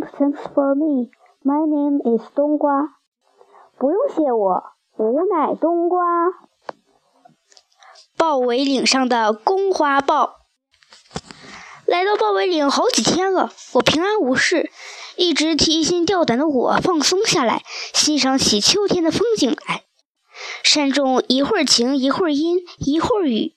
[0.00, 1.10] Thanks for me.
[1.42, 2.98] My name is 冬瓜。
[3.78, 4.62] 不用谢我，
[4.96, 6.00] 吾乃冬瓜。
[8.16, 10.36] 豹尾岭上的宫花豹。
[11.86, 14.70] 来到豹尾岭好几天了，我平安无事。
[15.16, 17.62] 一直提心吊胆的我放松下来，
[17.92, 19.82] 欣赏起秋天的风景来。
[20.62, 23.54] 山中一会儿晴，一会儿阴，一会儿雨。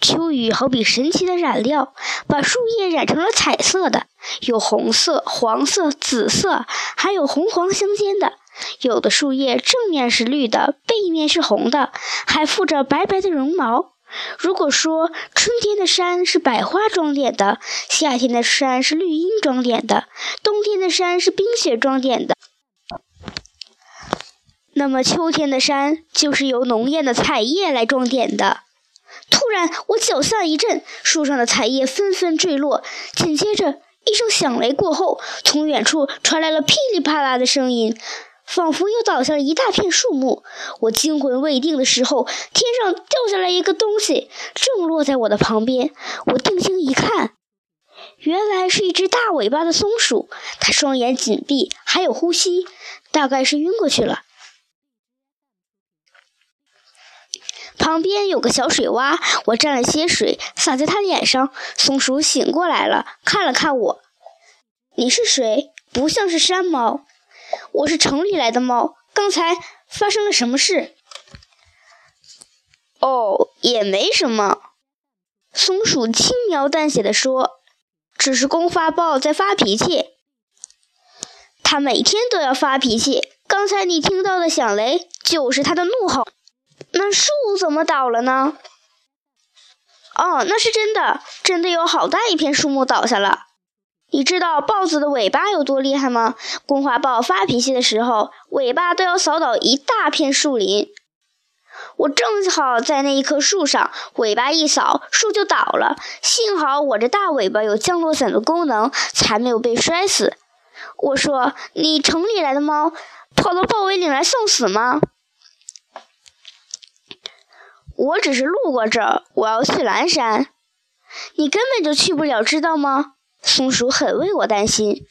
[0.00, 1.94] 秋雨好比神奇的染料，
[2.26, 4.06] 把树叶染成了彩色的，
[4.40, 6.66] 有红色、黄色、紫色，
[6.96, 8.34] 还有红黄相间的。
[8.82, 11.92] 有的树叶正面是绿的，背面是红的，
[12.26, 13.92] 还附着白白的绒毛。
[14.38, 20.08] 如果说春天的山是百花装点的，夏天的山是绿荫装点的，
[20.42, 22.34] 冬天的山是冰雪装点的，
[24.74, 28.62] 那么秋天的山就是由浓艳的彩叶来装点的。
[29.30, 32.82] 突然，我脚下一震，树上的彩叶纷纷坠落，
[33.14, 37.96] 紧接着一声响雷过后，从远处传来了噼里啪啦的声音。
[38.44, 40.42] 仿佛又倒下了一大片树木。
[40.80, 45.92] 我惊魂未定的时候，天上掉下来一个东西，正落在我的旁边。
[46.26, 47.34] 我定睛一看，
[48.18, 50.28] 原来是一只大尾巴的松鼠。
[50.58, 52.66] 它双眼紧闭，还有呼吸，
[53.12, 54.22] 大概是晕过去了。
[57.90, 61.52] 旁边有个小水洼，我沾了些水洒在它脸上。
[61.76, 64.00] 松鼠醒过来了，看了看我
[64.94, 65.72] ：“你是谁？
[65.92, 67.04] 不像是山猫。”
[67.72, 69.56] 我是城里来的猫，刚才
[69.88, 70.94] 发生了什么事？
[73.00, 74.60] 哦，也没什么。
[75.52, 77.58] 松鼠轻描淡写的说
[78.16, 80.10] ：“只是公发豹在发脾气，
[81.64, 83.20] 它每天都要发脾气。
[83.48, 86.28] 刚才你听到的响雷就是它的怒吼。
[86.92, 88.54] 那树怎么倒了呢？
[90.16, 93.46] 哦，那是真的，真的有好大一片树木倒下了。”
[94.12, 96.34] 你知道豹子的尾巴有多厉害吗？
[96.66, 100.88] 公花豹发脾气的时候，尾巴都要扫倒一大片树林。
[101.96, 105.96] 我正好在那一棵树上，尾巴一扫，树就倒了。
[106.20, 110.36] 幸好我这大尾巴有降落伞的功能，才没有被摔死。
[110.96, 112.92] 我说：“你城里来的猫，
[113.36, 115.00] 跑到豹尾岭来送死吗？”
[118.00, 120.46] 我只是路过这儿，我要去蓝山。
[121.34, 123.16] 你根本就去不了，知道吗？
[123.42, 125.06] 松鼠很为我担心。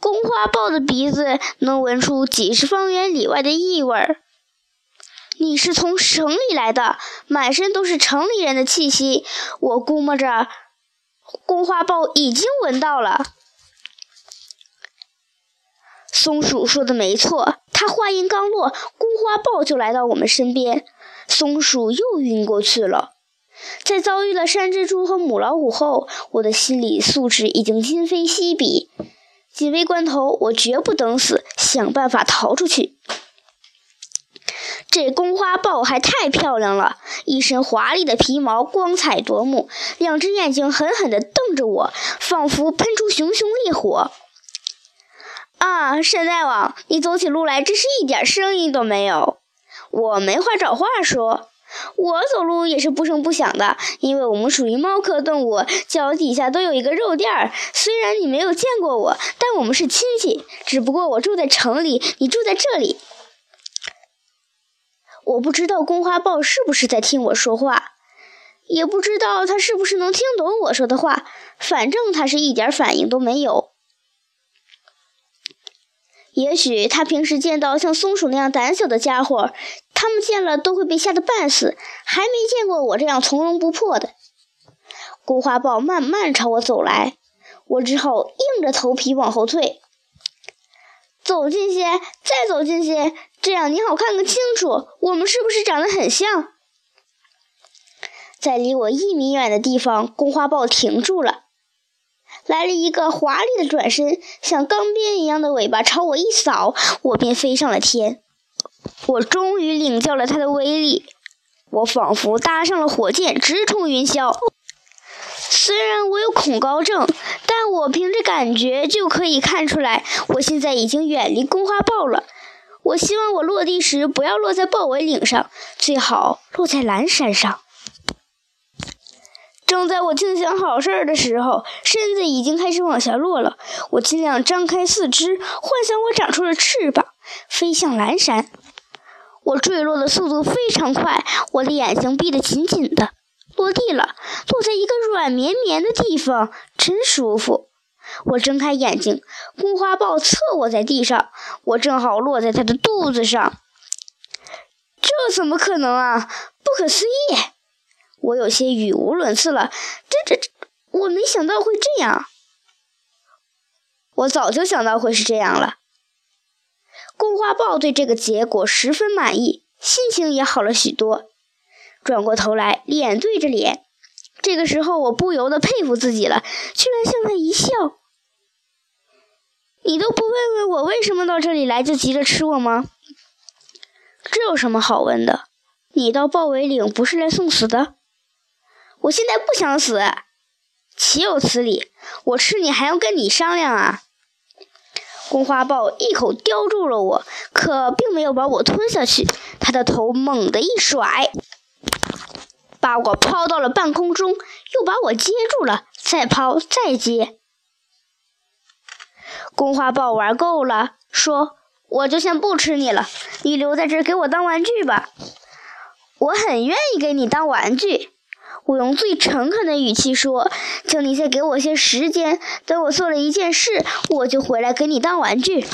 [0.00, 4.16] 公花豹的鼻子能闻出几十方圆里外的异味儿。
[5.38, 9.24] 你是从城里来的，满身都是城里人的气息。
[9.60, 10.48] 我估摸着，
[11.46, 13.24] 公花豹已经闻到了。
[16.10, 20.84] 松鼠说的没错，他话音刚落，公花豹就来到我们身边，
[21.28, 23.16] 松鼠又晕过去了。
[23.84, 28.90] 在遭遇了山蜘蛛和母老虎后，我的心理素质已经今非昔比。
[29.52, 32.96] 紧危关头，我绝不等死，想办法逃出去。
[34.90, 39.68] 这公花豹还太漂亮了，一身华丽的皮毛，光彩夺目，
[39.98, 44.10] 两只眼睛狠狠地瞪着我，仿佛喷出熊熊烈火。
[45.58, 49.41] 啊，山大王，你走起路来真是一点声音都没有。
[49.92, 51.48] 我没话找话说。
[51.96, 57.50] 我走路也是不声不响的，因为我们属于猫科动物，脚底下都有一个肉垫儿。
[57.72, 60.44] 虽然你没有见过我，但我们是亲戚。
[60.66, 62.98] 只不过我住在城里，你住在这里。
[65.24, 67.92] 我不知道公花豹是不是在听我说话，
[68.66, 71.24] 也不知道它是不是能听懂我说的话。
[71.58, 73.70] 反正它是一点反应都没有。
[76.34, 79.54] 也许它平时见到像松鼠那样胆小的家伙。
[80.02, 84.10] 他们见了都会被吓得半死，还没见过我这样从容不迫的。
[85.24, 87.16] 公花豹慢慢朝我走来，
[87.66, 89.80] 我只好硬着头皮往后退。
[91.22, 91.84] 走近些，
[92.24, 96.48] 再走近些，这样你好看个清楚，我们是不是长得很像？
[98.40, 101.44] 在离我一米远的地方，公花豹停住了，
[102.46, 108.21] 来了一个华丽的转身，像钢鞭一样的尾巴朝我一扫，我便飞上了天。
[109.06, 111.04] 我终于领教了它的威力，
[111.70, 114.36] 我仿佛搭上了火箭，直冲云霄。
[115.36, 117.06] 虽然我有恐高症，
[117.46, 122.24] 但我凭着感觉就可以看出来，我现在已经远离公花豹了。
[122.84, 127.60] 我希望我落地时不要落在豹尾岭上，最好落在蓝山上。
[129.64, 133.56] 正在我净想好事儿的时候，身子已经开始往下落了。
[133.92, 137.11] 我尽量张开四肢，幻想我长出了翅膀，
[137.48, 138.50] 飞向蓝山。
[139.44, 143.10] 我坠落的速度非常快，我的眼睛闭得紧紧的。
[143.56, 144.14] 落地了，
[144.48, 147.68] 落在一个软绵绵的地方，真舒服。
[148.24, 149.22] 我睁开眼睛，
[149.60, 151.30] 公花豹侧卧在地上，
[151.64, 153.52] 我正好落在它的肚子上。
[155.00, 156.30] 这怎么可能啊！
[156.64, 157.36] 不可思议！
[158.20, 159.70] 我有些语无伦次了。
[160.08, 160.50] 这、这、这，
[160.90, 162.26] 我没想到会这样。
[164.14, 165.74] 我早就想到会是这样了。
[167.22, 171.30] 公花豹对这个结果十分满意，心情也好了许多。
[172.02, 173.84] 转过头来，脸对着脸。
[174.40, 176.42] 这个时候，我不由得佩服自己了，
[176.74, 177.70] 居然向他一笑。
[179.84, 182.90] 你都不问问我为什么到这里来，就急着吃我吗？
[184.24, 185.44] 这有什么好问的？
[185.92, 187.94] 你到豹尾岭不是来送死的？
[189.02, 190.02] 我现在不想死，
[190.96, 191.88] 岂有此理！
[192.24, 194.02] 我吃你还要跟你商量啊？
[195.32, 197.24] 公花豹一口叼住了我，
[197.54, 199.26] 可并没有把我吞下去，
[199.58, 201.32] 他的头猛地一甩。
[202.80, 207.38] 把我抛到了半空中，又把我接住了，再抛，再接。
[209.56, 211.56] 公花豹玩够了，说
[211.88, 213.08] ：“我就先不吃你了，
[213.40, 215.08] 你留在这给我当玩具吧。”
[216.20, 218.11] 我很愿意给你当玩具，
[218.64, 220.50] 我用最诚恳的语气说
[220.86, 225.66] ：“请你再给我些时间，等我做了一件事，我就回来给你当玩具。”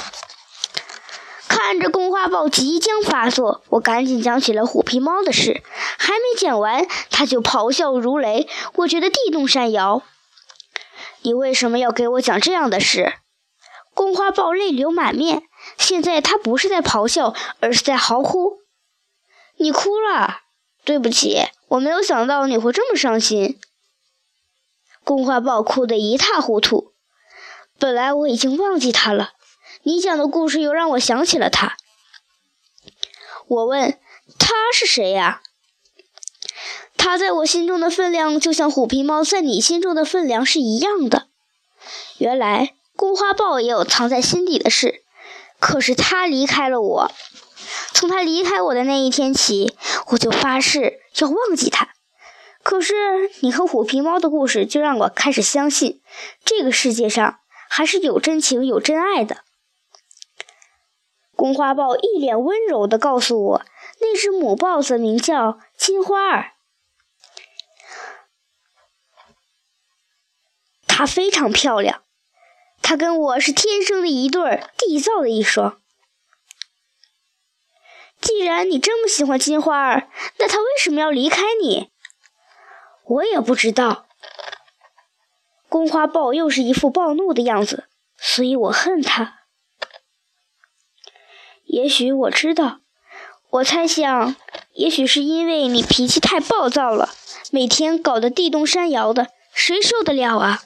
[1.48, 5.62] 看着公花豹即将发作，我赶紧讲起了虎皮猫的事。
[5.98, 10.02] 还没讲完，他就咆哮如雷，我觉得地动山摇。
[11.22, 13.14] 你为什么要给我讲这样的事？
[13.92, 15.42] 公花豹泪流满面。
[15.76, 18.58] 现在他不是在咆哮，而是在嚎哭。
[19.56, 20.38] 你哭了？
[20.84, 23.60] 对不起，我没有想到你会这么伤心。
[25.04, 26.92] 公花豹哭得一塌糊涂。
[27.78, 29.32] 本来我已经忘记他了。
[29.82, 31.76] 你讲的故事又让我想起了他。
[33.46, 33.98] 我问
[34.38, 35.42] 他是谁呀？
[36.96, 41.28] 他在我心中的分量，就像虎皮猫在你心中的分量是一样的。
[42.18, 45.02] 原来公花豹也有藏在心底的事，
[45.60, 47.12] 可是他离开了我。
[47.92, 49.76] 从他离开我的那一天起，
[50.10, 51.94] 我就发誓要忘记他。
[52.62, 56.02] 可是你和虎皮猫的故事，就让我开始相信，
[56.44, 59.44] 这个世界上还是有真情、有真爱的。
[61.34, 63.62] 公花豹一脸温柔地告诉我
[64.00, 66.52] ：“那只母豹子名叫金花儿，
[70.86, 72.02] 它非常漂亮，
[72.82, 75.80] 它跟我是天生的一对儿，缔造的一双。
[78.28, 81.90] 既然你这么喜欢金花儿，那它为什么要离开你？
[83.06, 84.06] 我也不知道。
[85.70, 87.88] 公花豹又是一副暴怒的样子，
[88.18, 89.38] 所以我恨他。”
[91.64, 92.80] 也许我知道，
[93.48, 94.36] 我猜想，
[94.74, 97.08] 也许是因为你脾气太暴躁了，
[97.50, 100.62] 每天搞得地动山摇的，谁受得了啊？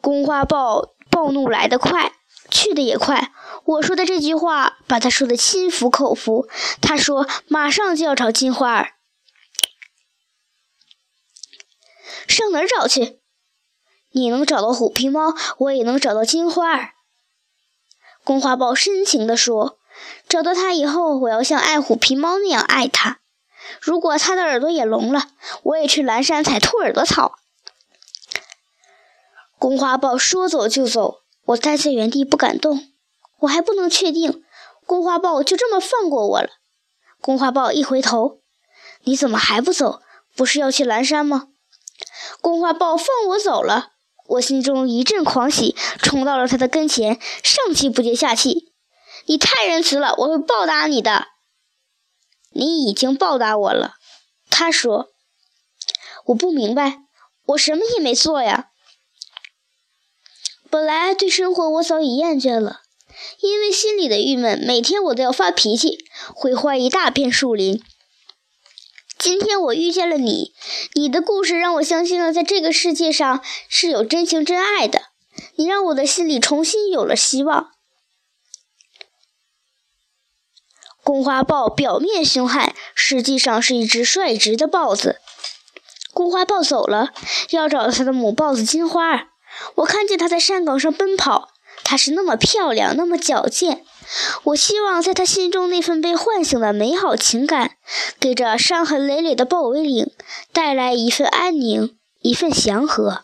[0.00, 2.12] 公花豹暴怒来得快，
[2.50, 3.32] 去得也快。
[3.64, 6.48] 我说的这句话把他说的心服口服。
[6.80, 8.92] 他说马上就要找金花儿，
[12.28, 13.20] 上哪儿找去？
[14.12, 16.92] 你能找到虎皮猫，我也能找到金花儿。
[18.24, 19.78] 公花豹深情地说
[20.26, 23.20] ：“找到它以后，我要像爱虎皮猫那样爱它。
[23.80, 25.28] 如果它的耳朵也聋了，
[25.64, 27.38] 我也去蓝山采兔耳朵草。”
[29.58, 32.88] 公花豹说走就走，我待在原地不敢动。
[33.40, 34.44] 我还不能确定，
[34.86, 36.50] 公花豹就这么放过我了。
[37.20, 38.40] 公花豹一回头
[39.04, 40.00] ：“你怎么还不走？
[40.34, 41.48] 不是要去蓝山吗？”
[42.40, 43.92] 公花豹放我走了。
[44.28, 48.72] 我心中一阵狂喜，冲到了他的跟前，上气不接下气
[49.26, 51.28] ：“你太仁慈了，我会报答你的。”
[52.50, 53.94] 你已经报答我了，
[54.50, 55.10] 他说。
[56.26, 57.02] 我不明白，
[57.44, 58.70] 我什么也没做呀。
[60.70, 62.80] 本来对生活我早已厌倦了，
[63.40, 65.98] 因为心里的郁闷，每天我都要发脾气，
[66.34, 67.82] 毁坏一大片树林。
[69.18, 70.52] 今天我遇见了你，
[70.94, 75.02] 你的故事让我相信了，在这个世界上是有真情真爱的。
[75.56, 77.70] 你让我的心里重新有了希望。
[81.02, 85.20] 公花豹表面凶悍，实际上是一只率直的豹子。
[86.12, 87.12] 公花豹走了，
[87.50, 89.28] 要找它的母豹子金花儿。
[89.76, 91.48] 我看见她在山岗上奔跑，
[91.84, 93.84] 她是那么漂亮，那么矫健。
[94.44, 97.72] 我希望在她心中那份被唤醒的美好情感，
[98.20, 100.10] 给这伤痕累累的豹尾岭
[100.52, 103.22] 带来一份安宁，一份祥和。